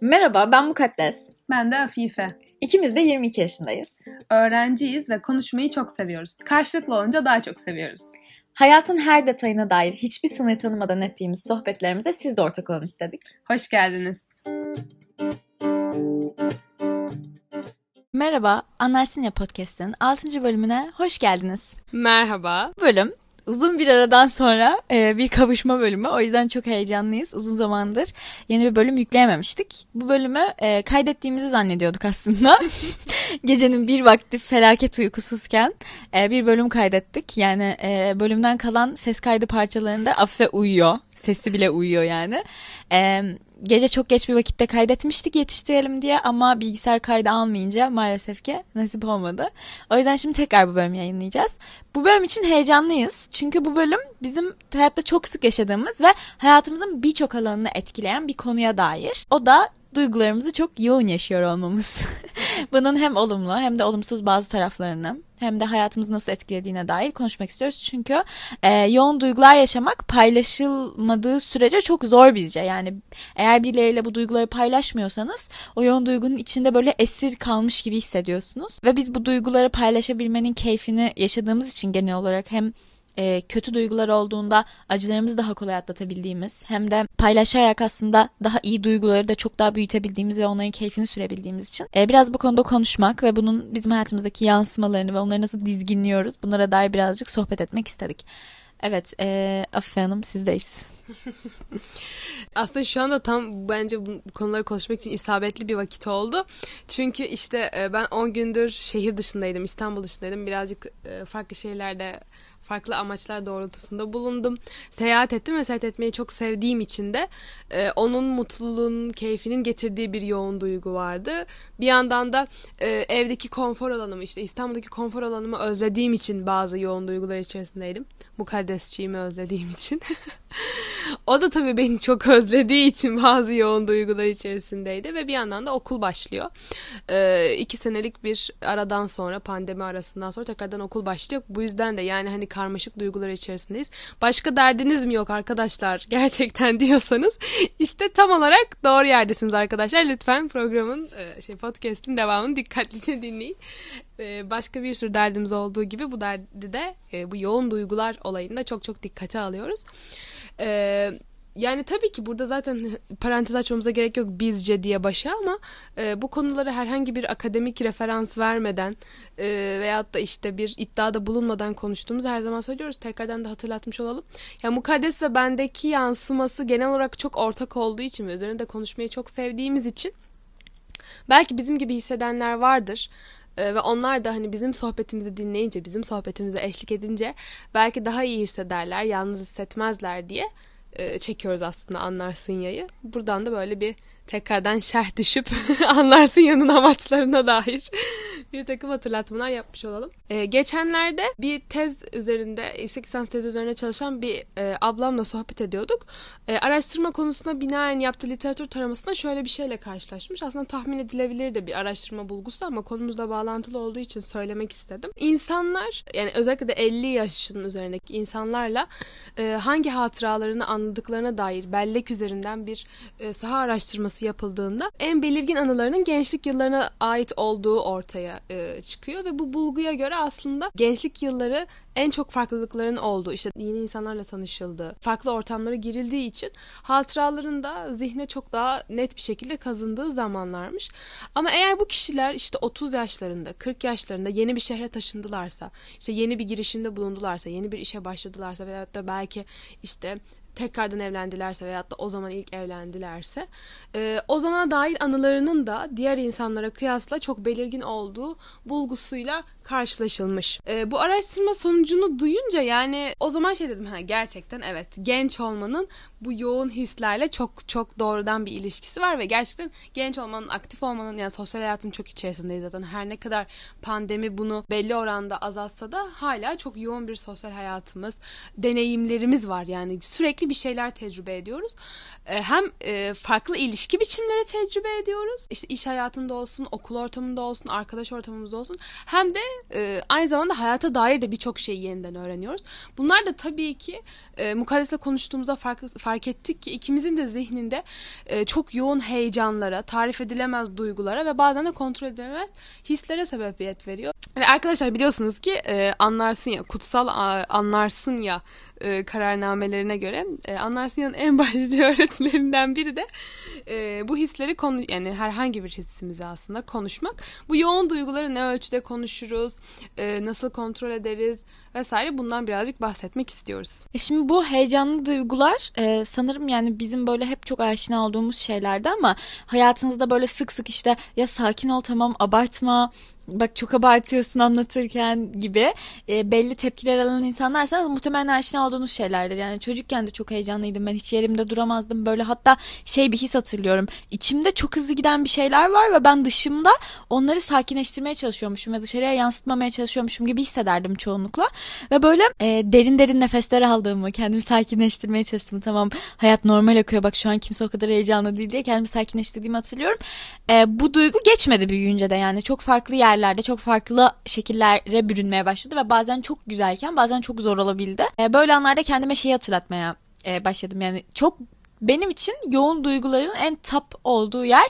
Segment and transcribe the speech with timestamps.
[0.00, 1.30] Merhaba, ben Mukaddes.
[1.50, 2.38] Ben de Afife.
[2.60, 4.00] İkimiz de 22 yaşındayız.
[4.30, 6.36] Öğrenciyiz ve konuşmayı çok seviyoruz.
[6.36, 8.02] Karşılıklı olunca daha çok seviyoruz.
[8.54, 13.20] Hayatın her detayına dair hiçbir sınır tanımadan ettiğimiz sohbetlerimize siz de ortak olun istedik.
[13.44, 14.24] Hoş geldiniz.
[18.12, 20.44] Merhaba, Anlarsın Ya Podcast'ın 6.
[20.44, 21.76] bölümüne hoş geldiniz.
[21.92, 22.72] Merhaba.
[22.76, 23.12] Bu bölüm
[23.46, 26.08] uzun bir aradan sonra e, bir kavuşma bölümü.
[26.08, 27.34] O yüzden çok heyecanlıyız.
[27.34, 28.08] Uzun zamandır
[28.48, 29.86] yeni bir bölüm yükleyememiştik.
[29.94, 32.58] Bu bölümü e, kaydettiğimizi zannediyorduk aslında.
[33.44, 35.74] Gecenin bir vakti felaket uykusuzken
[36.14, 37.38] e, bir bölüm kaydettik.
[37.38, 40.98] Yani e, bölümden kalan ses kaydı parçalarında Afife uyuyor.
[41.14, 42.44] Sesi bile uyuyor yani.
[42.92, 43.22] E,
[43.62, 49.04] gece çok geç bir vakitte kaydetmiştik yetiştirelim diye ama bilgisayar kaydı almayınca maalesef ki nasip
[49.04, 49.48] olmadı.
[49.90, 51.58] O yüzden şimdi tekrar bu bölümü yayınlayacağız.
[51.94, 53.28] Bu bölüm için heyecanlıyız.
[53.32, 58.78] Çünkü bu bölüm bizim hayatta çok sık yaşadığımız ve hayatımızın birçok alanını etkileyen bir konuya
[58.78, 59.26] dair.
[59.30, 62.02] O da duygularımızı çok yoğun yaşıyor olmamız.
[62.72, 67.50] Bunun hem olumlu hem de olumsuz bazı taraflarını hem de hayatımızı nasıl etkilediğine dair konuşmak
[67.50, 67.82] istiyoruz.
[67.82, 68.24] Çünkü
[68.62, 72.60] e, yoğun duygular yaşamak paylaşılmadığı sürece çok zor bizce.
[72.60, 72.94] Yani
[73.36, 78.78] eğer birileriyle bu duyguları paylaşmıyorsanız o yoğun duygunun içinde böyle esir kalmış gibi hissediyorsunuz.
[78.84, 82.72] Ve biz bu duyguları paylaşabilmenin keyfini yaşadığımız için genel olarak hem
[83.16, 89.28] e, kötü duygular olduğunda acılarımızı daha kolay atlatabildiğimiz hem de paylaşarak aslında daha iyi duyguları
[89.28, 93.36] da çok daha büyütebildiğimiz ve onların keyfini sürebildiğimiz için e, biraz bu konuda konuşmak ve
[93.36, 98.26] bunun bizim hayatımızdaki yansımalarını ve onları nasıl dizginliyoruz bunlara dair birazcık sohbet etmek istedik.
[98.82, 100.82] Evet, e, Afife Hanım sizdeyiz.
[102.54, 106.46] Aslında şu anda tam bence bu konuları konuşmak için isabetli bir vakit oldu.
[106.88, 110.46] Çünkü işte e, ben 10 gündür şehir dışındaydım, İstanbul dışındaydım.
[110.46, 112.20] Birazcık e, farklı şeylerde
[112.66, 114.58] farklı amaçlar doğrultusunda bulundum.
[114.90, 117.28] Seyahat ettim ve seyahat etmeyi çok sevdiğim için de
[117.70, 121.46] e, onun mutluluğun, keyfinin getirdiği bir yoğun duygu vardı.
[121.80, 122.46] Bir yandan da
[122.78, 128.04] e, evdeki konfor alanımı işte İstanbul'daki konfor alanımı özlediğim için bazı yoğun duygular içerisindeydim.
[128.38, 130.00] Mukaddesçiğimi özlediğim için.
[131.26, 135.74] o da tabii beni çok özlediği için bazı yoğun duygular içerisindeydi ve bir yandan da
[135.74, 136.50] okul başlıyor.
[137.08, 141.44] E, iki senelik bir aradan sonra pandemi arasından sonra tekrardan okul başlayacak.
[141.48, 143.90] Bu yüzden de yani hani karmaşık duygular içerisindeyiz.
[144.22, 147.38] Başka derdiniz mi yok arkadaşlar gerçekten diyorsanız
[147.78, 150.04] işte tam olarak doğru yerdesiniz arkadaşlar.
[150.04, 153.56] Lütfen programın e, şey podcast'in devamını dikkatlice dinleyin.
[154.20, 158.62] E, başka bir sürü derdimiz olduğu gibi bu derdi de e, bu yoğun duygular olayında
[158.62, 159.84] çok çok dikkate alıyoruz.
[160.60, 161.18] Eee
[161.56, 162.90] yani tabii ki burada zaten
[163.20, 165.58] parantez açmamıza gerek yok bizce diye başa ama
[165.98, 168.96] e, bu konuları herhangi bir akademik referans vermeden
[169.38, 169.44] e,
[169.80, 172.96] veyahut da işte bir iddiada bulunmadan konuştuğumuz her zaman söylüyoruz.
[172.96, 174.24] Tekrardan da hatırlatmış olalım.
[174.62, 179.30] Yani mukaddes ve bendeki yansıması genel olarak çok ortak olduğu için ve üzerinde konuşmayı çok
[179.30, 180.12] sevdiğimiz için
[181.28, 183.10] belki bizim gibi hissedenler vardır.
[183.56, 187.34] Ee, ve onlar da hani bizim sohbetimizi dinleyince, bizim sohbetimize eşlik edince
[187.74, 190.44] belki daha iyi hissederler, yalnız hissetmezler diye
[190.92, 192.86] e, çekiyoruz aslında anlarsın yayı.
[193.02, 195.46] Buradan da böyle bir tekrardan şerh düşüp
[195.88, 197.90] anlarsın yanın amaçlarına dair
[198.52, 200.10] bir takım hatırlatmalar yapmış olalım.
[200.30, 206.06] Ee, geçenlerde bir tez üzerinde, yüksek lisans tezi üzerine çalışan bir e, ablamla sohbet ediyorduk.
[206.48, 210.42] E, araştırma konusuna binaen yaptığı literatür taramasında şöyle bir şeyle karşılaşmış.
[210.42, 215.10] Aslında tahmin edilebilir de bir araştırma bulgusu ama konumuzla bağlantılı olduğu için söylemek istedim.
[215.16, 218.86] İnsanlar, yani özellikle de 50 yaşın üzerindeki insanlarla
[219.38, 222.86] e, hangi hatıralarını anladıklarına dair bellek üzerinden bir
[223.20, 229.38] e, saha araştırması yapıldığında en belirgin anılarının gençlik yıllarına ait olduğu ortaya e, çıkıyor ve
[229.38, 231.66] bu bulguya göre aslında gençlik yılları
[231.96, 238.26] en çok farklılıkların olduğu, işte yeni insanlarla tanışıldığı, farklı ortamlara girildiği için hatıraların da zihne
[238.26, 240.90] çok daha net bir şekilde kazındığı zamanlarmış.
[241.34, 246.38] Ama eğer bu kişiler işte 30 yaşlarında, 40 yaşlarında yeni bir şehre taşındılarsa, işte yeni
[246.38, 249.44] bir girişimde bulundularsa, yeni bir işe başladılarsa veyahut da belki
[249.82, 250.18] işte
[250.56, 253.46] tekrardan evlendilerse veyahut da o zaman ilk evlendilerse
[253.94, 260.60] e, o zamana dair anılarının da diğer insanlara kıyasla çok belirgin olduğu bulgusuyla karşılaşılmış.
[260.68, 265.88] E, bu araştırma sonucunu duyunca yani o zaman şey dedim ha gerçekten evet genç olmanın
[266.20, 271.16] bu yoğun hislerle çok çok doğrudan bir ilişkisi var ve gerçekten genç olmanın, aktif olmanın
[271.18, 272.82] yani sosyal hayatın çok içerisindeyiz zaten.
[272.82, 273.46] Her ne kadar
[273.82, 278.18] pandemi bunu belli oranda azaltsa da hala çok yoğun bir sosyal hayatımız,
[278.58, 281.76] deneyimlerimiz var yani sürekli bir şeyler tecrübe ediyoruz.
[282.26, 285.46] E, hem e, farklı ilişki biçimleri tecrübe ediyoruz.
[285.50, 288.78] İşte iş hayatında olsun, okul ortamında olsun, arkadaş ortamımızda olsun.
[289.06, 289.40] Hem de
[289.74, 292.62] e, aynı zamanda hayata dair de birçok şeyi yeniden öğreniyoruz.
[292.98, 294.02] Bunlar da tabii ki
[294.36, 297.82] e, mukaddesle konuştuğumuzda fark, fark ettik ki ikimizin de zihninde
[298.26, 302.50] e, çok yoğun heyecanlara, tarif edilemez duygulara ve bazen de kontrol edilemez
[302.84, 304.14] hislere sebebiyet veriyor.
[304.36, 307.08] Ve arkadaşlar biliyorsunuz ki e, anlarsın ya, kutsal
[307.48, 308.42] anlarsın ya
[308.80, 313.06] e, kararnamelerine göre e, Anlarsınya'nın en başlıca öğretilerinden biri de
[313.70, 317.14] e, bu hisleri konu yani herhangi bir hissimizi aslında konuşmak.
[317.48, 319.56] Bu yoğun duyguları ne ölçüde konuşuruz,
[319.96, 321.44] e, nasıl kontrol ederiz
[321.76, 322.18] vesaire.
[322.18, 323.84] Bundan birazcık bahsetmek istiyoruz.
[323.94, 328.90] E şimdi bu heyecanlı duygular e, sanırım yani bizim böyle hep çok aşina olduğumuz şeylerdi
[328.90, 332.90] ama hayatınızda böyle sık sık işte ya sakin ol tamam abartma
[333.28, 335.72] bak çok abartıyorsun anlatırken gibi
[336.08, 339.36] e, belli tepkiler alan insanlarsanız muhtemelen aşina olduğunuz şeylerdir.
[339.36, 340.86] Yani çocukken de çok heyecanlıydım.
[340.86, 342.22] Ben hiç yerimde duramazdım böyle.
[342.22, 343.86] Hatta şey bir his hatırlıyorum.
[344.10, 346.70] İçimde çok hızlı giden bir şeyler var ve ben dışımda
[347.10, 351.48] onları sakinleştirmeye çalışıyormuşum ve dışarıya yansıtmamaya çalışıyormuşum gibi hissederdim çoğunlukla
[351.90, 357.16] ve böyle e, derin derin nefesler aldığımı kendimi sakinleştirmeye çalıştım tamam hayat normal akıyor bak
[357.16, 359.98] şu an kimse o kadar heyecanlı değil diye kendimi sakinleştirdiğimi hatırlıyorum.
[360.50, 365.46] E, bu duygu geçmedi büyüyünce de yani çok farklı yer yerlerde çok farklı şekillere bürünmeye
[365.46, 368.04] başladı ve bazen çok güzelken bazen çok zor olabildi.
[368.20, 369.96] E, böyle anlarda kendime şeyi hatırlatmaya
[370.26, 370.80] e, başladım.
[370.80, 371.38] Yani çok
[371.82, 374.66] benim için yoğun duyguların en top olduğu yer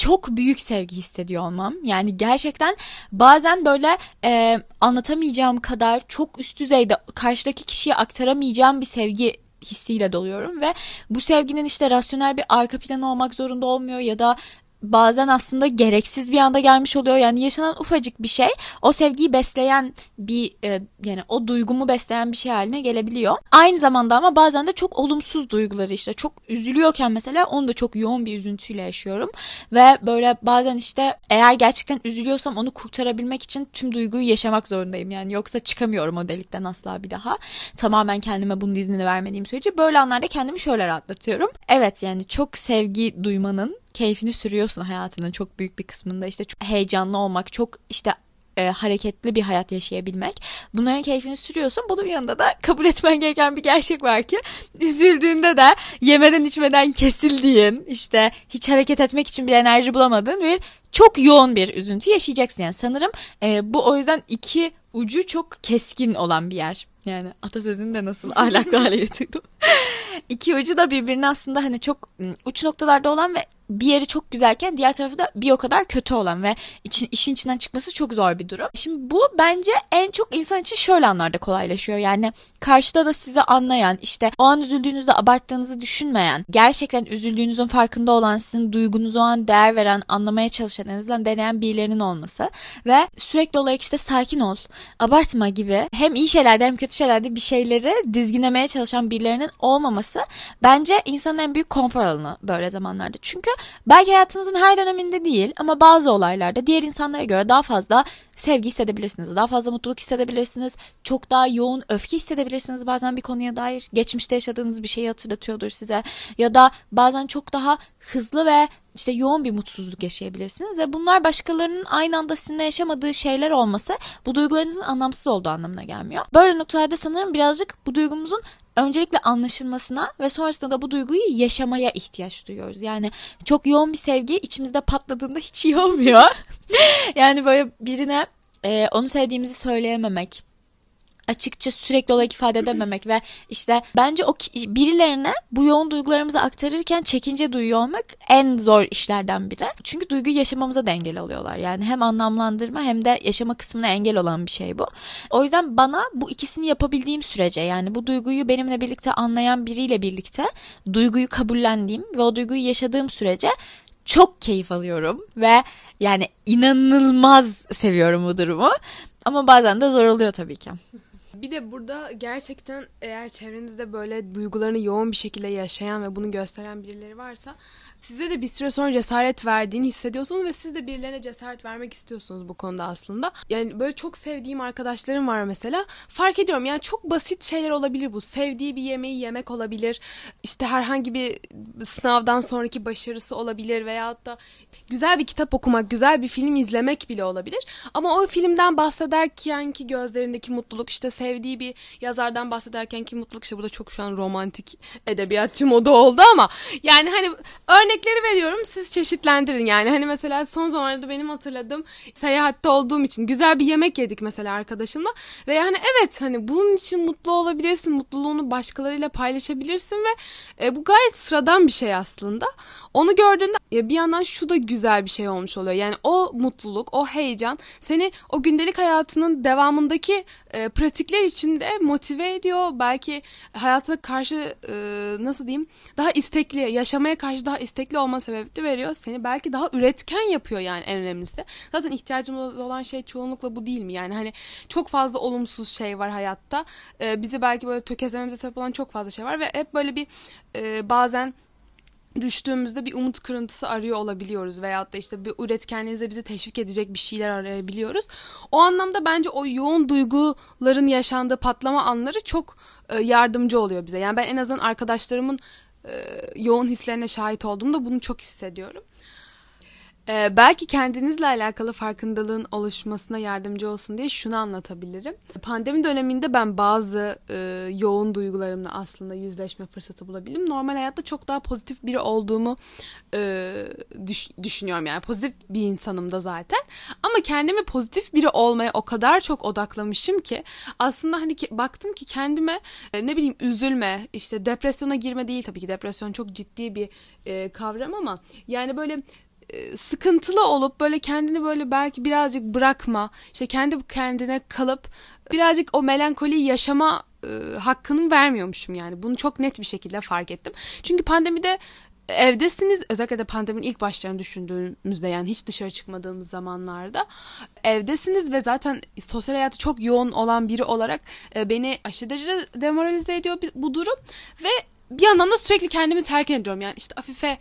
[0.00, 1.74] çok büyük sevgi hissediyor olmam.
[1.84, 2.76] Yani gerçekten
[3.12, 10.60] bazen böyle e, anlatamayacağım kadar çok üst düzeyde karşıdaki kişiye aktaramayacağım bir sevgi hissiyle doluyorum
[10.60, 10.74] ve
[11.10, 14.36] bu sevginin işte rasyonel bir arka planı olmak zorunda olmuyor ya da
[14.82, 17.16] bazen aslında gereksiz bir anda gelmiş oluyor.
[17.16, 18.48] Yani yaşanan ufacık bir şey
[18.82, 23.36] o sevgiyi besleyen bir e, yani o duygumu besleyen bir şey haline gelebiliyor.
[23.52, 27.96] Aynı zamanda ama bazen de çok olumsuz duyguları işte çok üzülüyorken mesela onu da çok
[27.96, 29.30] yoğun bir üzüntüyle yaşıyorum.
[29.72, 35.10] Ve böyle bazen işte eğer gerçekten üzülüyorsam onu kurtarabilmek için tüm duyguyu yaşamak zorundayım.
[35.10, 37.36] Yani yoksa çıkamıyorum o delikten asla bir daha.
[37.76, 41.48] Tamamen kendime bunun iznini vermediğim sürece böyle anlarda kendimi şöyle rahatlatıyorum.
[41.68, 47.18] Evet yani çok sevgi duymanın keyfini sürüyorsun hayatının çok büyük bir kısmında işte çok heyecanlı
[47.18, 48.14] olmak çok işte
[48.56, 50.42] e, hareketli bir hayat yaşayabilmek.
[50.74, 51.84] Bunların keyfini sürüyorsun.
[51.88, 54.38] Bunun yanında da kabul etmen gereken bir gerçek var ki
[54.80, 60.60] üzüldüğünde de yemeden içmeden kesildiğin işte hiç hareket etmek için bir enerji bulamadığın bir
[60.92, 62.62] çok yoğun bir üzüntü yaşayacaksın.
[62.62, 63.10] Yani sanırım
[63.42, 66.86] e, bu o yüzden iki ucu çok keskin olan bir yer.
[67.04, 69.40] Yani atasözünü de nasıl ahlaklı hale getirdim.
[70.28, 72.08] İki ucu da birbirine aslında hani çok
[72.44, 76.14] uç noktalarda olan ve bir yeri çok güzelken diğer tarafı da bir o kadar kötü
[76.14, 78.66] olan ve için, işin içinden çıkması çok zor bir durum.
[78.74, 81.98] Şimdi bu bence en çok insan için şöyle anlarda kolaylaşıyor.
[81.98, 88.36] Yani karşıda da sizi anlayan, işte o an üzüldüğünüzde abarttığınızı düşünmeyen, gerçekten üzüldüğünüzün farkında olan,
[88.36, 92.50] sizin duygunuzu o an değer veren, anlamaya çalışan, en azından deneyen birilerinin olması
[92.86, 94.56] ve sürekli olarak işte sakin ol,
[94.98, 100.20] abartma gibi hem iyi şeylerde hem kötü şeylerde bir şeyleri dizginlemeye çalışan birilerinin olmaması
[100.62, 103.18] bence insanın en büyük konfor alanı böyle zamanlarda.
[103.22, 103.50] Çünkü
[103.86, 108.04] belki hayatınızın her döneminde değil ama bazı olaylarda diğer insanlara göre daha fazla
[108.36, 109.36] sevgi hissedebilirsiniz.
[109.36, 110.76] Daha fazla mutluluk hissedebilirsiniz.
[111.04, 113.90] Çok daha yoğun öfke hissedebilirsiniz bazen bir konuya dair.
[113.92, 116.02] Geçmişte yaşadığınız bir şeyi hatırlatıyordur size.
[116.38, 121.84] Ya da bazen çok daha hızlı ve işte yoğun bir mutsuzluk yaşayabilirsiniz ve bunlar başkalarının
[121.84, 123.92] aynı anda sizinle yaşamadığı şeyler olması
[124.26, 126.24] bu duygularınızın anlamsız olduğu anlamına gelmiyor.
[126.34, 128.40] Böyle noktalarda sanırım birazcık bu duygumuzun
[128.86, 132.82] öncelikle anlaşılmasına ve sonrasında da bu duyguyu yaşamaya ihtiyaç duyuyoruz.
[132.82, 133.10] Yani
[133.44, 136.22] çok yoğun bir sevgi içimizde patladığında hiç iyi olmuyor.
[137.14, 138.26] yani böyle birine
[138.64, 140.44] e, onu sevdiğimizi söyleyememek,
[141.30, 147.52] açıkça sürekli olarak ifade edememek ve işte bence o birilerine bu yoğun duygularımızı aktarırken çekince
[147.52, 149.64] duyuyor olmak en zor işlerden biri.
[149.84, 151.56] Çünkü duyguyu yaşamamıza da engel oluyorlar.
[151.56, 154.86] Yani hem anlamlandırma hem de yaşama kısmına engel olan bir şey bu.
[155.30, 160.44] O yüzden bana bu ikisini yapabildiğim sürece yani bu duyguyu benimle birlikte anlayan biriyle birlikte
[160.92, 163.48] duyguyu kabullendiğim ve o duyguyu yaşadığım sürece
[164.04, 165.62] çok keyif alıyorum ve
[166.00, 168.70] yani inanılmaz seviyorum bu durumu.
[169.24, 170.70] Ama bazen de zor oluyor tabii ki.
[171.34, 176.82] Bir de burada gerçekten eğer çevrenizde böyle duygularını yoğun bir şekilde yaşayan ve bunu gösteren
[176.82, 177.56] birileri varsa
[178.00, 182.48] size de bir süre sonra cesaret verdiğini hissediyorsunuz ve siz de birilerine cesaret vermek istiyorsunuz
[182.48, 183.32] bu konuda aslında.
[183.50, 185.84] Yani böyle çok sevdiğim arkadaşlarım var mesela.
[186.08, 188.20] Fark ediyorum yani çok basit şeyler olabilir bu.
[188.20, 190.00] Sevdiği bir yemeği yemek olabilir.
[190.42, 191.38] İşte herhangi bir
[191.84, 194.38] sınavdan sonraki başarısı olabilir veyahut da
[194.88, 197.66] güzel bir kitap okumak, güzel bir film izlemek bile olabilir.
[197.94, 203.56] Ama o filmden bahsederken ki gözlerindeki mutluluk işte sevdiği bir yazardan bahsederken ki mutluluk işte
[203.56, 206.48] burada çok şu an romantik edebiyatçı modu oldu ama
[206.82, 207.30] yani hani
[207.68, 209.66] örnekleri veriyorum siz çeşitlendirin.
[209.66, 211.84] Yani hani mesela son zamanlarda benim hatırladığım
[212.14, 215.10] seyahatte olduğum için güzel bir yemek yedik mesela arkadaşımla
[215.48, 220.12] ve yani evet hani bunun için mutlu olabilirsin mutluluğunu başkalarıyla paylaşabilirsin ve
[220.66, 222.46] e, bu gayet sıradan bir şey aslında.
[222.94, 225.74] Onu gördüğünde e, bir yandan şu da güzel bir şey olmuş oluyor.
[225.74, 230.24] Yani o mutluluk o heyecan seni o gündelik hayatının devamındaki
[230.54, 230.68] e,
[231.10, 232.70] pratikler içinde motive ediyor.
[232.72, 234.74] Belki hayata karşı e,
[235.20, 238.94] nasıl diyeyim daha istekli yaşamaya karşı daha istekli olma sebebi de veriyor.
[238.94, 241.44] Seni belki daha üretken yapıyor yani en önemlisi.
[241.72, 243.92] Zaten ihtiyacımız olan şey çoğunlukla bu değil mi?
[243.92, 244.32] Yani hani
[244.68, 246.64] çok fazla olumsuz şey var hayatta.
[247.00, 250.06] E, bizi belki böyle tökezlememize sebep olan çok fazla şey var ve hep böyle bir
[250.56, 251.34] e, bazen
[252.20, 256.98] düştüğümüzde bir umut kırıntısı arıyor olabiliyoruz veyahut da işte bir üretkenliğimize bizi teşvik edecek bir
[256.98, 258.06] şeyler arayabiliyoruz.
[258.52, 262.56] O anlamda bence o yoğun duyguların yaşandığı patlama anları çok
[262.88, 263.98] e, yardımcı oluyor bize.
[263.98, 265.38] Yani ben en azından arkadaşlarımın
[265.84, 265.90] e,
[266.36, 268.82] yoğun hislerine şahit olduğumda bunu çok hissediyorum.
[270.10, 275.14] Ee, belki kendinizle alakalı farkındalığın oluşmasına yardımcı olsun diye şunu anlatabilirim.
[275.42, 277.36] Pandemi döneminde ben bazı e,
[277.78, 280.48] yoğun duygularımla aslında yüzleşme fırsatı bulabildim.
[280.48, 282.56] Normal hayatta çok daha pozitif biri olduğumu
[283.14, 283.52] e,
[284.06, 286.60] düş, düşünüyorum yani pozitif bir insanım da zaten.
[287.02, 290.44] Ama kendimi pozitif biri olmaya o kadar çok odaklamışım ki
[290.78, 292.60] aslında hani ki, baktım ki kendime
[292.92, 296.88] e, ne bileyim üzülme işte depresyona girme değil tabii ki depresyon çok ciddi bir
[297.26, 299.02] e, kavram ama yani böyle
[299.76, 304.88] sıkıntılı olup böyle kendini böyle belki birazcık bırakma işte kendi kendine kalıp
[305.32, 309.02] birazcık o melankoliyi yaşama e, hakkını vermiyormuşum yani.
[309.02, 310.52] Bunu çok net bir şekilde fark ettim.
[310.82, 311.58] Çünkü pandemide
[312.08, 312.82] evdesiniz.
[312.90, 317.06] Özellikle de pandeminin ilk başlarını düşündüğümüzde yani hiç dışarı çıkmadığımız zamanlarda
[317.64, 321.00] evdesiniz ve zaten sosyal hayatı çok yoğun olan biri olarak
[321.36, 323.96] e, beni aşırı derecede demoralize ediyor bu durum
[324.44, 324.48] ve
[324.90, 326.60] bir yandan da sürekli kendimi telkin ediyorum.
[326.60, 327.38] Yani işte Afife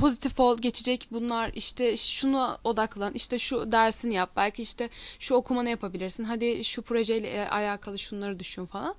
[0.00, 5.70] pozitif ol geçecek bunlar işte şunu odaklan işte şu dersini yap belki işte şu okumanı
[5.70, 8.94] yapabilirsin hadi şu projeyle e, alakalı şunları düşün falan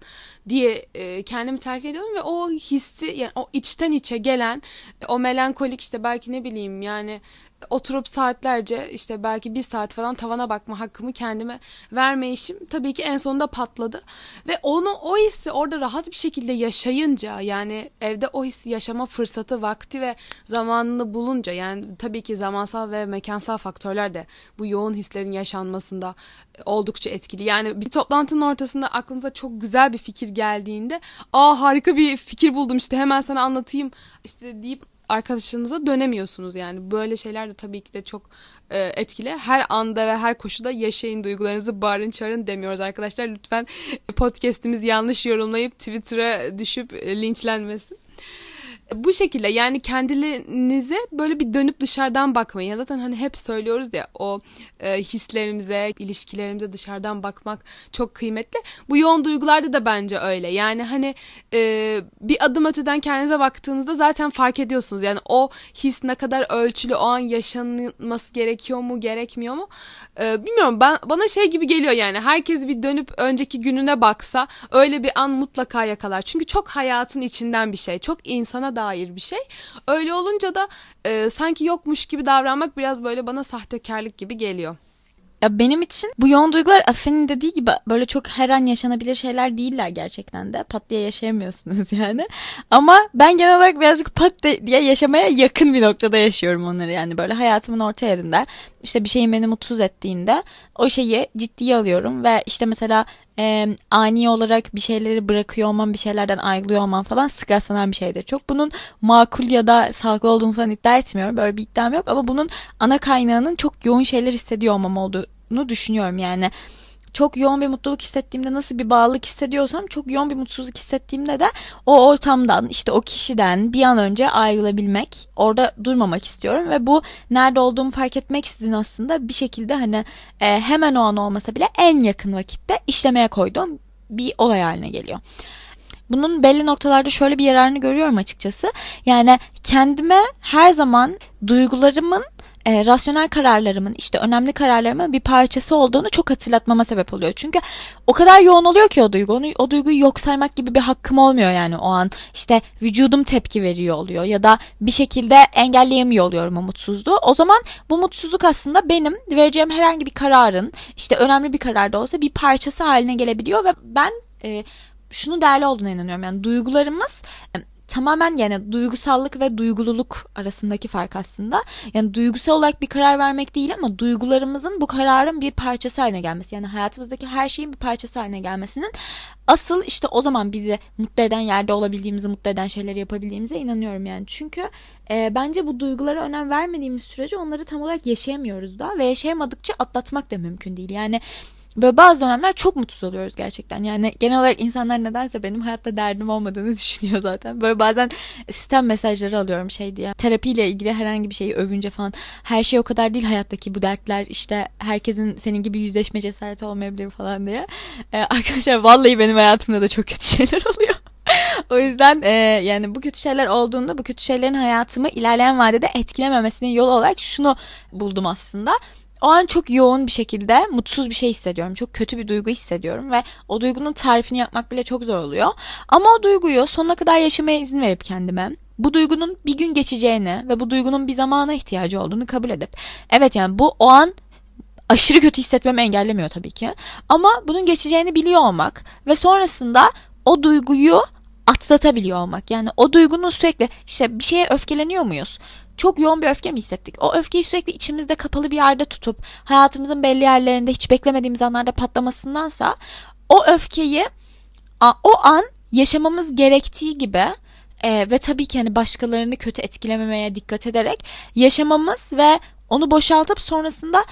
[0.50, 4.62] diye e, kendimi telkin ediyorum ve o hissi yani o içten içe gelen
[5.08, 7.22] o melankolik işte belki ne bileyim yani
[7.70, 11.60] oturup saatlerce işte belki bir saat falan tavana bakma hakkımı kendime
[11.92, 14.02] vermeyişim tabii ki en sonunda patladı.
[14.48, 19.62] Ve onu o hissi orada rahat bir şekilde yaşayınca yani evde o hissi yaşama fırsatı,
[19.62, 20.16] vakti ve
[20.46, 24.26] zamanını bulunca yani tabii ki zamansal ve mekansal faktörler de
[24.60, 26.16] bu yoğun hislerin yaşanmasında
[26.66, 27.44] oldukça etkili.
[27.44, 31.02] Yani bir toplantının ortasında aklınıza çok güzel bir fikir geldiğinde
[31.34, 33.92] aa harika bir fikir buldum işte hemen sana anlatayım
[34.24, 36.92] işte deyip arkadaşınıza dönemiyorsunuz yani.
[36.92, 38.30] Böyle şeyler de tabii ki de çok
[38.70, 39.30] e, etkili.
[39.30, 43.28] Her anda ve her koşuda yaşayın duygularınızı bağırın çağırın demiyoruz arkadaşlar.
[43.28, 43.68] Lütfen
[44.16, 47.98] podcast'imiz yanlış yorumlayıp Twitter'a düşüp e, linçlenmesin
[48.96, 52.70] bu şekilde yani kendinize böyle bir dönüp dışarıdan bakmayın.
[52.70, 54.40] Ya zaten hani hep söylüyoruz ya o
[54.80, 58.60] e, hislerimize, ilişkilerimize dışarıdan bakmak çok kıymetli.
[58.90, 60.48] Bu yoğun duygularda da bence öyle.
[60.48, 61.16] Yani hani
[61.54, 65.02] e, bir adım öteden kendinize baktığınızda zaten fark ediyorsunuz.
[65.02, 65.50] Yani o
[65.84, 69.70] his ne kadar ölçülü, o an yaşanması gerekiyor mu, gerekmiyor mu?
[70.22, 72.20] E, bilmiyorum ben bana şey gibi geliyor yani.
[72.20, 76.22] Herkes bir dönüp önceki gününe baksa öyle bir an mutlaka yakalar.
[76.22, 78.00] Çünkü çok hayatın içinden bir şey.
[78.00, 79.40] Çok insana dair bir şey.
[79.88, 80.68] Öyle olunca da
[81.06, 84.78] e, sanki yokmuş gibi davranmak biraz böyle bana sahtekarlık gibi geliyor.
[85.42, 89.58] Ya benim için bu yoğun duygular Afen'in dediği gibi böyle çok her an yaşanabilir şeyler
[89.58, 90.64] değiller gerçekten de.
[90.64, 92.28] Pat diye yaşayamıyorsunuz yani.
[92.72, 97.18] Ama ben genel olarak birazcık pat diye yaşamaya yakın bir noktada yaşıyorum onları yani.
[97.18, 98.46] Böyle hayatımın orta yerinde
[98.84, 100.44] işte bir şeyin beni mutsuz ettiğinde
[100.76, 103.06] o şeyi ciddiye alıyorum ve işte mesela
[103.40, 107.96] e, ani olarak bir şeyleri bırakıyor olmam, bir şeylerden ayrılıyor olmam falan sık rastlanan bir
[107.96, 108.24] şeydir.
[108.24, 108.72] Çok bunun
[109.02, 111.38] makul ya da sağlıklı olduğunu falan iddia etmiyorum.
[111.38, 116.18] Böyle bir iddiam yok ama bunun ana kaynağının çok yoğun şeyler hissediyor olmam olduğunu düşünüyorum
[116.18, 116.52] yani
[117.14, 121.46] çok yoğun bir mutluluk hissettiğimde nasıl bir bağlılık hissediyorsam çok yoğun bir mutsuzluk hissettiğimde de
[121.86, 127.02] o ortamdan işte o kişiden bir an önce ayrılabilmek orada durmamak istiyorum ve bu
[127.32, 130.06] nerede olduğumu fark etmek istediğin aslında bir şekilde hani
[130.40, 135.20] e, hemen o an olmasa bile en yakın vakitte işlemeye koyduğum bir olay haline geliyor
[136.12, 138.72] bunun belli noktalarda şöyle bir yararını görüyorum açıkçası.
[139.06, 142.24] Yani kendime her zaman duygularımın
[142.66, 147.32] e, rasyonel kararlarımın işte önemli kararlarımın bir parçası olduğunu çok hatırlatmama sebep oluyor.
[147.36, 147.60] Çünkü
[148.08, 149.34] o kadar yoğun oluyor ki o duygu.
[149.34, 152.12] Onu, o duyguyu yok saymak gibi bir hakkım olmuyor yani o an.
[152.34, 157.18] İşte vücudum tepki veriyor oluyor ya da bir şekilde engelleyemiyor oluyorum o mutsuzluğu.
[157.24, 157.58] O zaman
[157.90, 162.30] bu mutsuzluk aslında benim vereceğim herhangi bir kararın işte önemli bir karar da olsa bir
[162.30, 164.12] parçası haline gelebiliyor ve ben
[164.44, 164.64] e,
[165.10, 166.24] şunu değerli olduğuna inanıyorum.
[166.24, 167.24] Yani duygularımız
[167.92, 171.62] tamamen yani duygusallık ve duygululuk arasındaki fark aslında.
[171.94, 176.56] Yani duygusal olarak bir karar vermek değil ama duygularımızın bu kararın bir parçası haline gelmesi.
[176.56, 178.92] Yani hayatımızdaki her şeyin bir parçası haline gelmesinin
[179.48, 184.24] asıl işte o zaman bizi mutlu eden yerde olabildiğimizi, mutlu eden şeyleri yapabildiğimize inanıyorum yani.
[184.28, 184.70] Çünkü
[185.10, 190.32] e, bence bu duygulara önem vermediğimiz sürece onları tam olarak yaşayamıyoruz da ve yaşayamadıkça atlatmak
[190.32, 190.90] da mümkün değil.
[190.90, 191.22] Yani
[191.78, 193.84] Böyle bazı dönemler çok mutsuz oluyoruz gerçekten.
[193.84, 197.62] Yani genel olarak insanlar nedense benim hayatta derdim olmadığını düşünüyor zaten.
[197.62, 198.10] Böyle bazen
[198.52, 200.14] sistem mesajları alıyorum şey diye.
[200.14, 202.14] Terapiyle ilgili herhangi bir şeyi övünce falan.
[202.44, 204.26] Her şey o kadar değil hayattaki bu dertler.
[204.30, 207.68] işte herkesin senin gibi yüzleşme cesareti olmayabilir falan diye.
[208.14, 210.96] Ee, arkadaşlar vallahi benim hayatımda da çok kötü şeyler oluyor.
[211.70, 212.32] o yüzden e,
[212.64, 217.56] yani bu kötü şeyler olduğunda bu kötü şeylerin hayatımı ilerleyen vadede etkilememesinin yolu olarak şunu
[217.92, 218.72] buldum aslında
[219.22, 221.74] o an çok yoğun bir şekilde mutsuz bir şey hissediyorum.
[221.74, 225.48] Çok kötü bir duygu hissediyorum ve o duygunun tarifini yapmak bile çok zor oluyor.
[225.88, 230.60] Ama o duyguyu sonuna kadar yaşamaya izin verip kendime bu duygunun bir gün geçeceğini ve
[230.60, 232.78] bu duygunun bir zamana ihtiyacı olduğunu kabul edip
[233.10, 234.14] evet yani bu o an
[234.90, 236.74] aşırı kötü hissetmemi engellemiyor tabii ki.
[237.10, 239.92] Ama bunun geçeceğini biliyor olmak ve sonrasında
[240.26, 241.02] o duyguyu
[241.48, 242.52] atlatabiliyor olmak.
[242.52, 245.40] Yani o duygunun sürekli işte bir şeye öfkeleniyor muyuz?
[245.78, 247.04] Çok yoğun bir öfke mi hissettik?
[247.04, 252.76] O öfkeyi sürekli içimizde kapalı bir yerde tutup hayatımızın belli yerlerinde hiç beklemediğimiz anlarda patlamasındansa
[253.30, 254.06] o öfkeyi
[255.04, 257.26] o an yaşamamız gerektiği gibi
[257.84, 264.04] e, ve tabii ki hani başkalarını kötü etkilememeye dikkat ederek yaşamamız ve onu boşaltıp sonrasında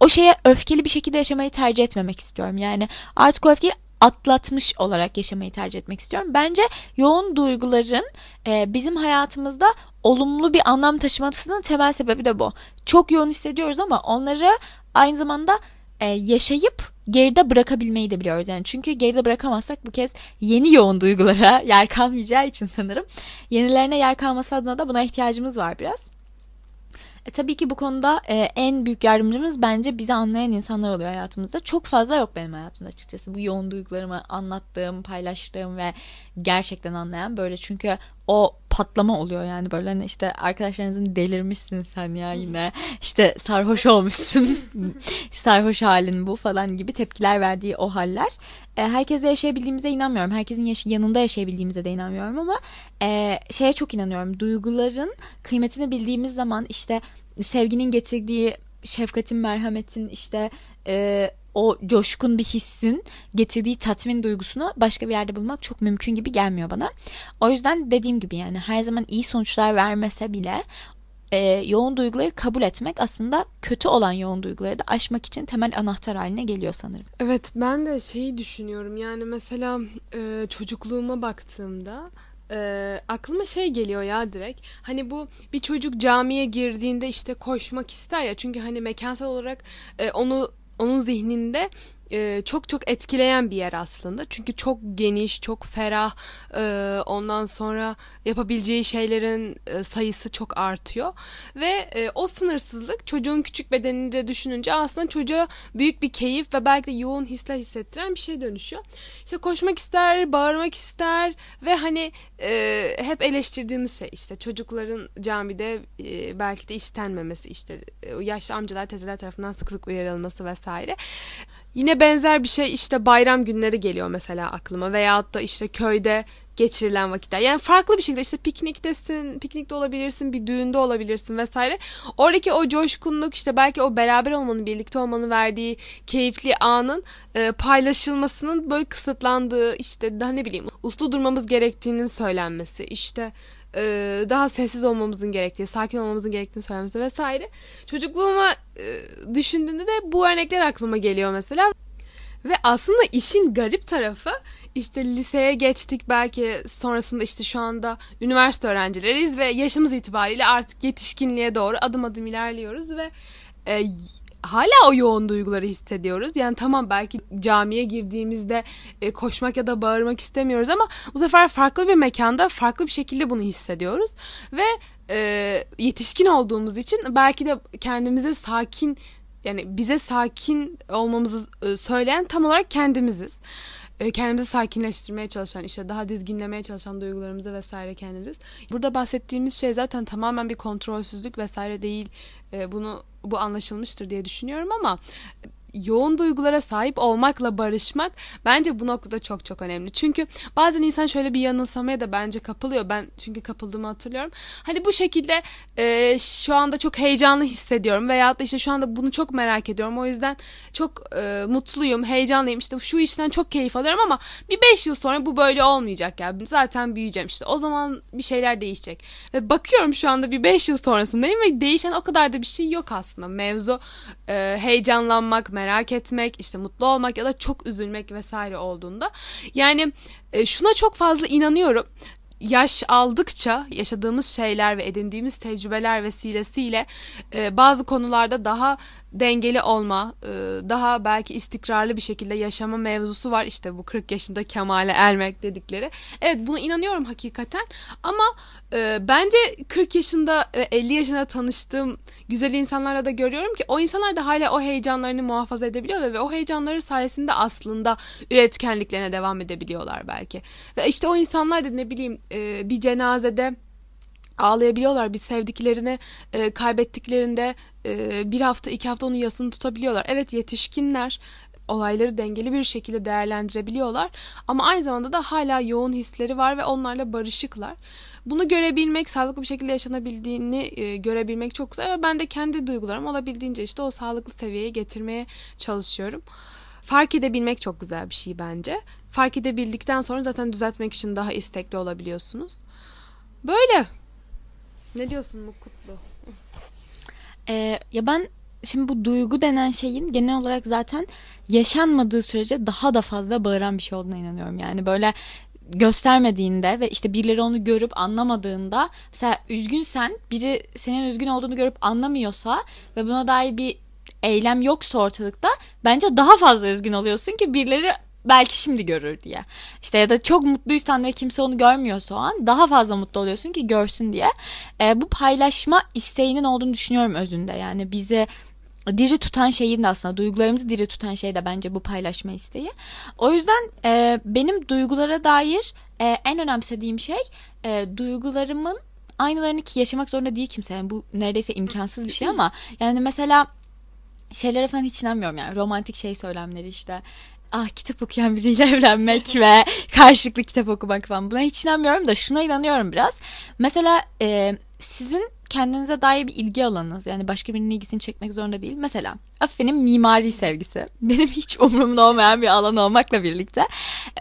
[0.00, 2.58] o şeye öfkeli bir şekilde yaşamayı tercih etmemek istiyorum.
[2.58, 6.34] Yani artık o öfkeyi atlatmış olarak yaşamayı tercih etmek istiyorum.
[6.34, 6.62] Bence
[6.96, 8.06] yoğun duyguların
[8.46, 9.66] e, bizim hayatımızda
[10.02, 12.52] olumlu bir anlam taşımasının temel sebebi de bu.
[12.86, 14.58] Çok yoğun hissediyoruz ama onları
[14.94, 15.58] aynı zamanda
[16.00, 18.48] e, yaşayıp geride bırakabilmeyi de biliyoruz.
[18.48, 23.04] Yani çünkü geride bırakamazsak bu kez yeni yoğun duygulara yer kalmayacağı için sanırım
[23.50, 26.12] yenilerine yer kalması adına da buna ihtiyacımız var biraz.
[27.26, 31.60] E, tabii ki bu konuda e, en büyük yardımcımız bence bizi anlayan insanlar oluyor hayatımızda.
[31.60, 33.34] Çok fazla yok benim hayatımda açıkçası.
[33.34, 35.94] Bu yoğun duygularımı anlattığım, paylaştığım ve
[36.42, 39.70] gerçekten anlayan böyle çünkü o patlama oluyor yani.
[39.70, 42.72] Böyle hani işte arkadaşlarınızın delirmişsin sen ya yine.
[43.02, 44.58] İşte sarhoş olmuşsun.
[45.30, 48.28] Sarhoş halin bu falan gibi tepkiler verdiği o haller.
[48.76, 50.30] E, herkese yaşayabildiğimize inanmıyorum.
[50.30, 52.60] Herkesin yaş- yanında yaşayabildiğimize de inanmıyorum ama
[53.02, 54.40] e, şeye çok inanıyorum.
[54.40, 57.00] Duyguların kıymetini bildiğimiz zaman işte
[57.42, 60.50] sevginin getirdiği şefkatin merhametin işte
[60.86, 66.32] e, o coşkun bir hissin getirdiği tatmin duygusunu başka bir yerde bulmak çok mümkün gibi
[66.32, 66.90] gelmiyor bana.
[67.40, 70.62] O yüzden dediğim gibi yani her zaman iyi sonuçlar vermese bile
[71.32, 76.16] e, yoğun duyguları kabul etmek aslında kötü olan yoğun duyguları da aşmak için temel anahtar
[76.16, 77.06] haline geliyor sanırım.
[77.20, 79.80] Evet ben de şeyi düşünüyorum yani mesela
[80.14, 82.10] e, çocukluğuma baktığımda
[82.50, 84.60] e, aklıma şey geliyor ya direkt.
[84.82, 88.34] Hani bu bir çocuk camiye girdiğinde işte koşmak ister ya.
[88.34, 89.64] Çünkü hani mekansal olarak
[89.98, 90.50] e, onu
[90.82, 91.70] onun zihninde
[92.12, 94.26] e, çok çok etkileyen bir yer aslında.
[94.30, 96.16] Çünkü çok geniş, çok ferah.
[96.56, 101.12] E, ondan sonra yapabileceği şeylerin e, sayısı çok artıyor.
[101.56, 106.86] Ve e, o sınırsızlık çocuğun küçük bedeninde düşününce aslında çocuğa büyük bir keyif ve belki
[106.86, 108.82] de yoğun hisler hissettiren bir şey dönüşüyor.
[109.24, 116.38] İşte koşmak ister, bağırmak ister ve hani e, hep eleştirdiğimiz şey işte çocukların camide e,
[116.38, 120.96] belki de istenmemesi işte e, yaşlı amcalar teyzeler tarafından sık sık uyarılması vesaire.
[121.74, 126.24] Yine benzer bir şey işte bayram günleri geliyor mesela aklıma veyahut da işte köyde
[126.56, 127.40] geçirilen vakitler.
[127.40, 131.78] Yani farklı bir şekilde işte pikniktesin, piknikte olabilirsin, bir düğünde olabilirsin vesaire.
[132.16, 137.04] Oradaki o coşkunluk işte belki o beraber olmanın, birlikte olmanın verdiği keyifli anın
[137.34, 143.32] e, paylaşılmasının böyle kısıtlandığı işte daha ne bileyim uslu durmamız gerektiğinin söylenmesi işte
[143.76, 143.82] e,
[144.28, 147.48] daha sessiz olmamızın gerektiği, sakin olmamızın gerektiğini söylemesi vesaire.
[147.86, 148.84] Çocukluğuma e,
[149.34, 151.72] düşündüğümde de bu örnekler aklıma geliyor mesela.
[152.44, 154.30] Ve aslında işin garip tarafı
[154.74, 161.54] işte liseye geçtik belki sonrasında işte şu anda üniversite öğrencileriyiz ve yaşımız itibariyle artık yetişkinliğe
[161.54, 163.10] doğru adım adım ilerliyoruz ve
[163.66, 163.84] e,
[164.42, 166.32] hala o yoğun duyguları hissediyoruz.
[166.36, 168.64] Yani tamam belki camiye girdiğimizde
[169.02, 173.30] e, koşmak ya da bağırmak istemiyoruz ama bu sefer farklı bir mekanda farklı bir şekilde
[173.30, 174.14] bunu hissediyoruz.
[174.52, 174.64] Ve
[175.10, 175.18] e,
[175.78, 178.96] yetişkin olduğumuz için belki de kendimize sakin
[179.44, 183.40] yani bize sakin olmamızı e, söyleyen tam olarak kendimiziz.
[184.00, 188.36] E, kendimizi sakinleştirmeye çalışan, işte daha dizginlemeye çalışan duygularımızı vesaire kendimiz.
[188.72, 192.08] Burada bahsettiğimiz şey zaten tamamen bir kontrolsüzlük vesaire değil.
[192.52, 194.98] E, bunu bu anlaşılmıştır diye düşünüyorum ama
[195.74, 198.12] yoğun duygulara sahip olmakla barışmak
[198.44, 199.90] bence bu noktada çok çok önemli.
[199.90, 202.88] Çünkü bazen insan şöyle bir yanılsamaya da bence kapılıyor.
[202.88, 204.30] Ben çünkü kapıldığımı hatırlıyorum.
[204.62, 205.42] Hani bu şekilde
[205.76, 209.98] e, şu anda çok heyecanlı hissediyorum veya da işte şu anda bunu çok merak ediyorum.
[209.98, 210.36] O yüzden
[210.72, 212.58] çok e, mutluyum, heyecanlıyım.
[212.58, 214.18] İşte şu işten çok keyif alıyorum ama
[214.50, 216.34] bir 5 yıl sonra bu böyle olmayacak ya.
[216.44, 217.44] Zaten büyüyeceğim işte.
[217.46, 219.04] O zaman bir şeyler değişecek.
[219.34, 222.70] Ve bakıyorum şu anda bir 5 yıl sonrasındayım ve değişen o kadar da bir şey
[222.70, 223.28] yok aslında.
[223.28, 223.80] Mevzu
[224.28, 229.10] e, heyecanlanmak, merak etmek, işte mutlu olmak ya da çok üzülmek vesaire olduğunda.
[229.54, 229.92] Yani
[230.32, 231.86] e, şuna çok fazla inanıyorum
[232.42, 236.86] yaş aldıkça yaşadığımız şeyler ve edindiğimiz tecrübeler vesilesiyle
[237.34, 238.78] e, bazı konularda daha
[239.12, 240.28] dengeli olma, e,
[240.68, 243.44] daha belki istikrarlı bir şekilde yaşama mevzusu var.
[243.44, 245.90] İşte bu 40 yaşında kemale ermek dedikleri.
[246.20, 247.66] Evet buna inanıyorum hakikaten
[248.02, 248.24] ama
[248.72, 254.16] e, bence 40 yaşında ve 50 yaşında tanıştığım güzel insanlarla da görüyorum ki o insanlar
[254.16, 257.96] da hala o heyecanlarını muhafaza edebiliyor ve, ve o heyecanları sayesinde aslında
[258.30, 260.42] üretkenliklerine devam edebiliyorlar belki.
[260.76, 263.54] Ve işte o insanlar da ne bileyim e, bir cenazede
[264.38, 265.98] ağlayabiliyorlar bir sevdiklerini
[266.32, 267.54] e, kaybettiklerinde
[267.86, 270.06] e, bir hafta iki hafta onun yasını tutabiliyorlar.
[270.08, 271.20] Evet yetişkinler
[271.68, 274.10] olayları dengeli bir şekilde değerlendirebiliyorlar
[274.48, 277.74] ama aynı zamanda da hala yoğun hisleri var ve onlarla barışıklar.
[278.26, 283.06] Bunu görebilmek, sağlıklı bir şekilde yaşanabildiğini e, görebilmek çok güzel ve ben de kendi duygularım
[283.06, 286.22] olabildiğince işte o sağlıklı seviyeye getirmeye çalışıyorum.
[286.82, 288.80] Fark edebilmek çok güzel bir şey bence.
[289.10, 292.58] Fark edebildikten sonra zaten düzeltmek için daha istekli olabiliyorsunuz.
[293.44, 293.86] Böyle.
[294.94, 295.92] Ne diyorsun Mukutlu?
[297.48, 298.28] Ee, ya ben
[298.64, 301.06] şimdi bu duygu denen şeyin genel olarak zaten
[301.48, 304.58] yaşanmadığı sürece daha da fazla bağıran bir şey olduğuna inanıyorum.
[304.58, 305.14] Yani böyle
[305.68, 312.64] göstermediğinde ve işte birileri onu görüp anlamadığında mesela üzgünsen biri senin üzgün olduğunu görüp anlamıyorsa
[312.96, 313.78] ve buna dair bir
[314.22, 315.48] eylem yoksa ortalıkta
[315.84, 317.92] bence daha fazla üzgün oluyorsun ki birileri
[318.24, 319.44] belki şimdi görür diye.
[319.82, 323.52] İşte ya da çok mutluysan ve kimse onu görmüyorsa o an daha fazla mutlu oluyorsun
[323.52, 324.28] ki görsün diye.
[324.80, 327.52] E, bu paylaşma isteğinin olduğunu düşünüyorum özünde.
[327.52, 328.26] Yani bize
[328.86, 332.70] diri tutan şeyin de aslında duygularımızı diri tutan şey de bence bu paylaşma isteği.
[333.18, 337.22] O yüzden e, benim duygulara dair e, en önemsediğim şey
[337.64, 338.78] e, duygularımın
[339.18, 340.74] aynılarını ki yaşamak zorunda değil kimse.
[340.74, 343.46] Yani bu neredeyse imkansız bir şey ama yani mesela
[344.32, 347.02] şeylere falan hiç inanmıyorum yani romantik şey söylemleri işte
[347.52, 349.64] ah kitap okuyan biriyle evlenmek ve
[349.94, 353.20] karşılıklı kitap okumak falan buna hiç inanmıyorum da şuna inanıyorum biraz.
[353.58, 358.76] Mesela e, sizin kendinize dair bir ilgi alanınız yani başka birinin ilgisini çekmek zorunda değil.
[358.78, 363.62] Mesela Afife'nin mimari sevgisi benim hiç umurumda olmayan bir alan olmakla birlikte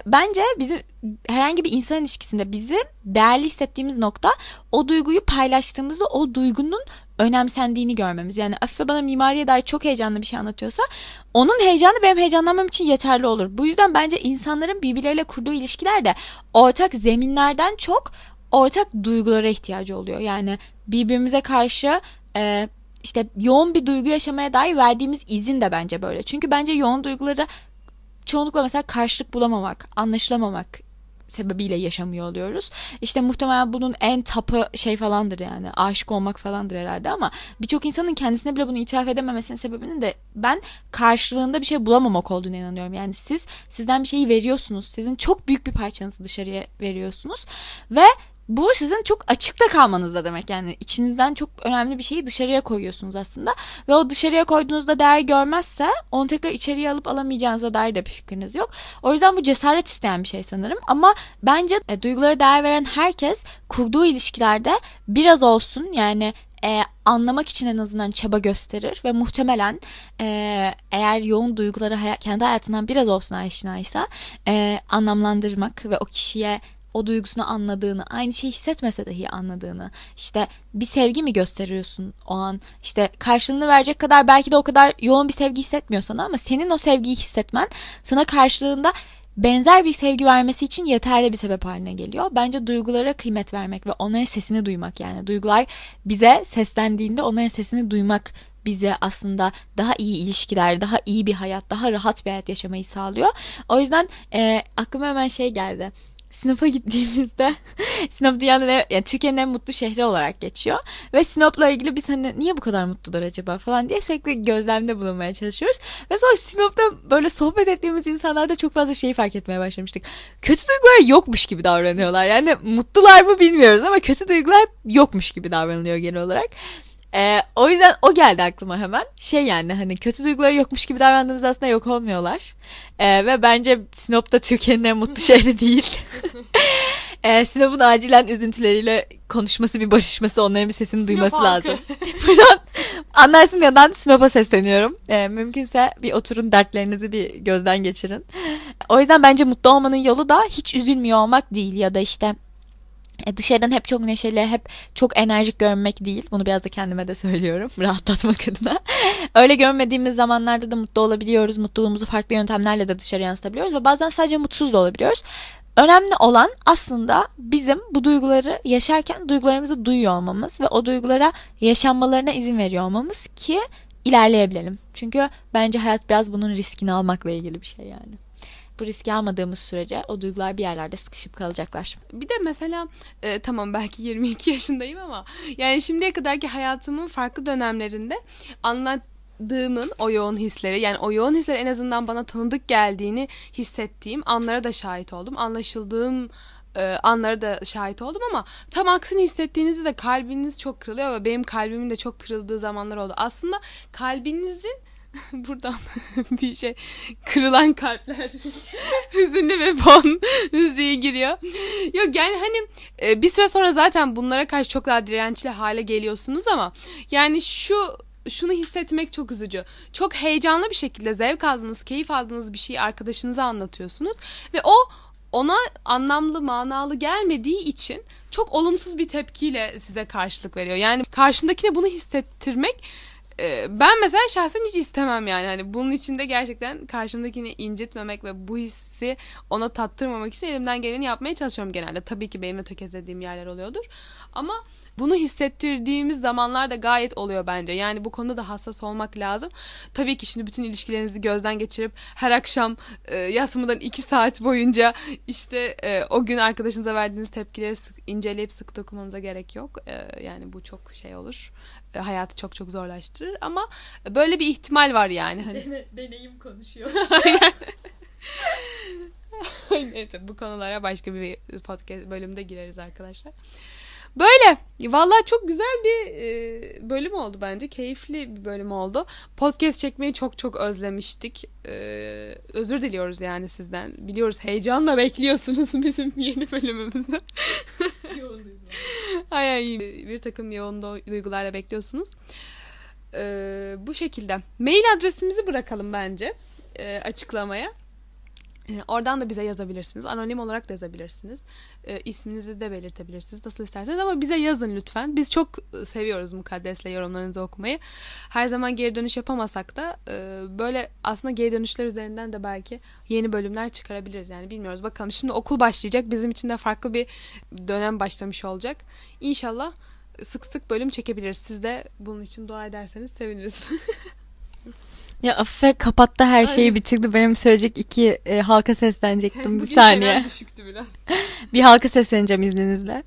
[0.05, 0.79] bence bizim
[1.27, 4.29] herhangi bir insan ilişkisinde bizi değerli hissettiğimiz nokta
[4.71, 6.81] o duyguyu paylaştığımızda o duygunun
[7.21, 8.37] önemsendiğini görmemiz.
[8.37, 10.83] Yani Afife bana mimariye dair çok heyecanlı bir şey anlatıyorsa
[11.33, 13.47] onun heyecanı benim heyecanlanmam için yeterli olur.
[13.51, 16.15] Bu yüzden bence insanların birbirleriyle kurduğu ilişkilerde
[16.53, 18.11] ortak zeminlerden çok
[18.51, 20.19] ortak duygulara ihtiyacı oluyor.
[20.19, 22.01] Yani birbirimize karşı
[22.35, 22.69] e,
[23.03, 26.23] işte yoğun bir duygu yaşamaya dair verdiğimiz izin de bence böyle.
[26.23, 27.47] Çünkü bence yoğun duyguları
[28.25, 30.90] çoğunlukla mesela karşılık bulamamak, anlaşılamamak
[31.31, 32.71] sebebiyle yaşamıyor oluyoruz.
[33.01, 38.13] İşte muhtemelen bunun en tapı şey falandır yani aşık olmak falandır herhalde ama birçok insanın
[38.13, 42.93] kendisine bile bunu itiraf edememesinin sebebinin de ben karşılığında bir şey bulamamak olduğunu inanıyorum.
[42.93, 44.85] Yani siz sizden bir şeyi veriyorsunuz.
[44.87, 47.45] Sizin çok büyük bir parçanızı dışarıya veriyorsunuz
[47.91, 48.05] ve
[48.49, 50.49] bu sizin çok açıkta kalmanız da demek.
[50.49, 53.55] Yani içinizden çok önemli bir şeyi dışarıya koyuyorsunuz aslında.
[53.87, 58.55] Ve o dışarıya koyduğunuzda değer görmezse onu tekrar içeriye alıp alamayacağınıza dair de bir fikriniz
[58.55, 58.71] yok.
[59.03, 60.77] O yüzden bu cesaret isteyen bir şey sanırım.
[60.87, 64.71] Ama bence e, duygulara değer veren herkes kurduğu ilişkilerde
[65.07, 69.79] biraz olsun yani e, anlamak için en azından çaba gösterir ve muhtemelen
[70.21, 70.25] e,
[70.91, 74.07] eğer yoğun duyguları hay- kendi hayatından biraz olsun aşinaysa
[74.47, 76.61] e, anlamlandırmak ve o kişiye
[76.93, 82.61] o duygusunu anladığını, aynı şeyi hissetmese dahi anladığını, işte bir sevgi mi gösteriyorsun o an,
[82.83, 86.77] işte karşılığını verecek kadar belki de o kadar yoğun bir sevgi hissetmiyorsan ama senin o
[86.77, 87.67] sevgiyi hissetmen
[88.03, 88.93] sana karşılığında
[89.37, 92.31] benzer bir sevgi vermesi için yeterli bir sebep haline geliyor.
[92.31, 95.65] Bence duygulara kıymet vermek ve onların sesini duymak yani duygular
[96.05, 98.33] bize seslendiğinde onların sesini duymak
[98.65, 103.29] bize aslında daha iyi ilişkiler, daha iyi bir hayat, daha rahat bir hayat yaşamayı sağlıyor.
[103.69, 105.91] O yüzden e, aklıma hemen şey geldi.
[106.31, 107.55] Sinop'a gittiğimizde
[108.09, 110.77] Sinop dünyanın en, yani Türkiye'nin en mutlu şehri olarak geçiyor.
[111.13, 115.33] Ve Sinop'la ilgili biz hani niye bu kadar mutlular acaba falan diye sürekli gözlemde bulunmaya
[115.33, 115.79] çalışıyoruz.
[116.11, 120.03] Ve sonra Sinop'ta böyle sohbet ettiğimiz insanlarda çok fazla şeyi fark etmeye başlamıştık.
[120.41, 122.25] Kötü duygular yokmuş gibi davranıyorlar.
[122.25, 126.49] Yani mutlular mı bilmiyoruz ama kötü duygular yokmuş gibi davranılıyor genel olarak.
[127.15, 129.03] Ee, o yüzden o geldi aklıma hemen.
[129.15, 132.53] Şey yani hani kötü duyguları yokmuş gibi davrandığımız aslında yok olmuyorlar.
[132.99, 136.01] Ee, ve bence Sinop da Türkiye'nin en mutlu şehri değil.
[137.23, 141.67] ee, Sinop'un acilen üzüntüleriyle konuşması bir barışması onların bir sesini duyması halkı.
[141.67, 141.79] lazım.
[142.27, 142.59] Buradan
[143.13, 144.97] anlarsın yadan Sinop'a sesleniyorum.
[145.09, 148.25] Ee, mümkünse bir oturun dertlerinizi bir gözden geçirin.
[148.89, 152.35] O yüzden bence mutlu olmanın yolu da hiç üzülmüyor olmak değil ya da işte
[153.27, 156.25] e, dışarıdan hep çok neşeli, hep çok enerjik görünmek değil.
[156.31, 158.79] Bunu biraz da kendime de söylüyorum rahatlatmak adına.
[159.35, 161.57] Öyle görmediğimiz zamanlarda da mutlu olabiliyoruz.
[161.57, 165.23] Mutluluğumuzu farklı yöntemlerle de dışarı yansıtabiliyoruz ve bazen sadece mutsuz da olabiliyoruz.
[165.77, 171.31] Önemli olan aslında bizim bu duyguları yaşarken duygularımızı duyuyor olmamız ve o duygulara
[171.61, 173.59] yaşanmalarına izin veriyor olmamız ki
[174.05, 174.79] ilerleyebilelim.
[174.93, 178.13] Çünkü bence hayat biraz bunun riskini almakla ilgili bir şey yani
[178.81, 181.97] bu riski almadığımız sürece o duygular bir yerlerde sıkışıp kalacaklar.
[182.13, 182.87] Bir de mesela
[183.23, 185.25] e, tamam belki 22 yaşındayım ama
[185.57, 188.15] yani şimdiye kadarki hayatımın farklı dönemlerinde
[188.63, 194.63] anlattığımın o yoğun hisleri yani o yoğun hisleri en azından bana tanıdık geldiğini hissettiğim anlara
[194.63, 195.37] da şahit oldum.
[195.37, 196.29] Anlaşıldığım
[196.75, 201.43] e, anlara da şahit oldum ama tam aksini hissettiğinizde de kalbiniz çok kırılıyor ve benim
[201.43, 203.13] kalbimin de çok kırıldığı zamanlar oldu.
[203.17, 203.57] Aslında
[203.91, 204.90] kalbinizin
[205.33, 205.75] buradan
[206.31, 206.75] bir şey
[207.25, 208.31] kırılan kalpler
[209.13, 210.21] hüzünlü ve fon
[210.51, 211.37] müziği giriyor.
[211.93, 212.67] Yok yani hani
[213.01, 216.73] e, bir süre sonra zaten bunlara karşı çok daha dirençli hale geliyorsunuz ama
[217.11, 217.75] yani şu
[218.29, 219.65] şunu hissetmek çok üzücü.
[219.93, 224.17] Çok heyecanlı bir şekilde zevk aldığınız, keyif aldığınız bir şeyi arkadaşınıza anlatıyorsunuz
[224.53, 224.73] ve o
[225.31, 230.75] ona anlamlı, manalı gelmediği için çok olumsuz bir tepkiyle size karşılık veriyor.
[230.75, 232.83] Yani karşındakine bunu hissettirmek
[233.39, 235.47] e, ben mesela şahsen hiç istemem yani.
[235.47, 239.17] Hani bunun içinde gerçekten karşımdakini incitmemek ve bu hissi
[239.49, 242.01] ona tattırmamak için elimden geleni yapmaya çalışıyorum genelde.
[242.01, 243.85] Tabii ki benim de tökezlediğim yerler oluyordur.
[244.33, 244.53] Ama
[244.99, 247.73] bunu hissettirdiğimiz zamanlar da gayet oluyor bence.
[247.73, 249.49] Yani bu konuda da hassas olmak lazım.
[249.93, 254.93] Tabii ki şimdi bütün ilişkilerinizi gözden geçirip her akşam e, yatmadan iki saat boyunca
[255.27, 259.77] işte e, o gün arkadaşınıza verdiğiniz tepkileri sık, inceleyip sık dokumanıza gerek yok.
[259.87, 261.53] E, yani bu çok şey olur.
[261.95, 263.69] E, hayatı çok çok zorlaştırır ama
[264.09, 265.41] böyle bir ihtimal var yani.
[265.41, 265.85] Hani.
[265.91, 266.91] Deneyim konuşuyor.
[269.71, 273.33] Neyse bu konulara başka bir podcast bölümde gireriz arkadaşlar.
[274.15, 274.57] Böyle.
[274.81, 277.67] Vallahi çok güzel bir e, bölüm oldu bence.
[277.67, 279.05] Keyifli bir bölüm oldu.
[279.37, 281.45] Podcast çekmeyi çok çok özlemiştik.
[281.67, 281.73] E,
[282.53, 283.93] özür diliyoruz yani sizden.
[283.97, 287.19] Biliyoruz heyecanla bekliyorsunuz bizim yeni bölümümüzü.
[289.31, 292.11] ay ay bir takım yoğun duygularla bekliyorsunuz.
[293.13, 294.37] E, bu şekilde.
[294.59, 296.33] Mail adresimizi bırakalım bence
[296.75, 297.80] e, açıklamaya.
[298.71, 300.05] Ee, oradan da bize yazabilirsiniz.
[300.05, 301.45] Anonim olarak da yazabilirsiniz.
[301.83, 303.45] E, isminizi de belirtebilirsiniz.
[303.45, 305.15] Nasıl isterseniz ama bize yazın lütfen.
[305.15, 305.49] Biz çok
[305.85, 307.79] seviyoruz mukaddesle yorumlarınızı okumayı.
[308.29, 312.79] Her zaman geri dönüş yapamasak da e, böyle aslında geri dönüşler üzerinden de belki
[313.09, 314.29] yeni bölümler çıkarabiliriz.
[314.29, 314.83] Yani bilmiyoruz.
[314.83, 316.11] Bakalım şimdi okul başlayacak.
[316.11, 317.07] Bizim için de farklı bir
[317.67, 318.77] dönem başlamış olacak.
[319.21, 319.73] İnşallah
[320.23, 321.37] sık sık bölüm çekebiliriz.
[321.37, 323.63] Siz de bunun için dua ederseniz seviniriz.
[325.23, 326.75] Ya Afife kapattı her şeyi Aynen.
[326.75, 327.13] bitirdi.
[327.13, 330.23] Benim söyleyecek iki e, halka seslenecektim bir saniye.
[330.25, 330.85] düşüktü biraz.
[331.53, 333.03] bir halka sesleneceğim izninizle.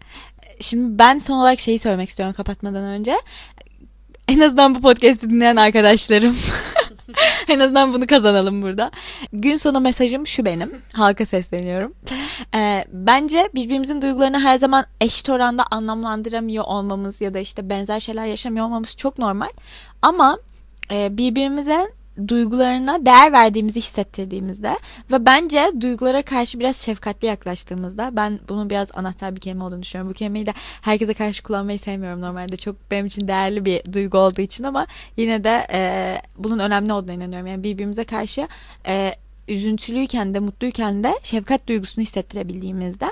[0.60, 3.16] Şimdi ben son olarak şeyi söylemek istiyorum kapatmadan önce.
[4.28, 6.36] En azından bu podcast'i dinleyen arkadaşlarım.
[7.48, 8.90] en azından bunu kazanalım burada.
[9.32, 10.70] Gün sonu mesajım şu benim.
[10.92, 11.94] Halka sesleniyorum.
[12.54, 18.26] Ee, bence birbirimizin duygularını her zaman eşit oranda anlamlandıramıyor olmamız ya da işte benzer şeyler
[18.26, 19.48] yaşamıyor olmamız çok normal.
[20.02, 20.38] Ama
[20.90, 21.86] e, birbirimize
[22.28, 24.78] duygularına değer verdiğimizi hissettirdiğimizde
[25.12, 30.10] ve bence duygulara karşı biraz şefkatli yaklaştığımızda ben bunun biraz anahtar bir kelime olduğunu düşünüyorum.
[30.10, 32.56] Bu kelimeyi de herkese karşı kullanmayı sevmiyorum normalde.
[32.56, 37.12] Çok benim için değerli bir duygu olduğu için ama yine de e, bunun önemli olduğuna
[37.12, 37.46] inanıyorum.
[37.46, 38.48] Yani birbirimize karşı
[38.86, 39.14] e,
[39.48, 43.06] üzüntülüyken de mutluyken de şefkat duygusunu hissettirebildiğimizde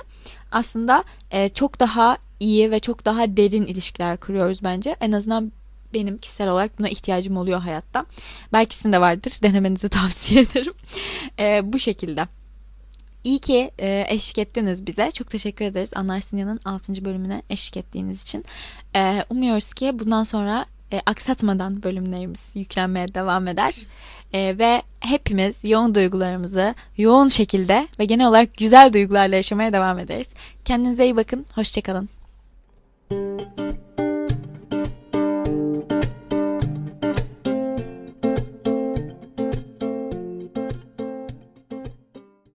[0.51, 4.95] aslında e, çok daha iyi ve çok daha derin ilişkiler kuruyoruz bence.
[5.01, 5.51] En azından
[5.93, 8.05] benim kişisel olarak buna ihtiyacım oluyor hayatta.
[8.53, 9.39] Belki sizin de vardır.
[9.43, 10.73] Denemenizi tavsiye ederim.
[11.39, 12.27] E, bu şekilde.
[13.23, 15.11] İyi ki e, eşlik ettiniz bize.
[15.11, 17.05] Çok teşekkür ederiz Anlar Sinya'nın 6.
[17.05, 18.45] bölümüne eşlik ettiğiniz için.
[18.95, 23.75] E, umuyoruz ki bundan sonra e, aksatmadan bölümlerimiz yüklenmeye devam eder.
[24.33, 30.33] E, ve hepimiz yoğun duygularımızı yoğun şekilde ve genel olarak güzel duygularla yaşamaya devam ederiz.
[30.65, 31.45] Kendinize iyi bakın.
[31.55, 32.09] Hoşçakalın.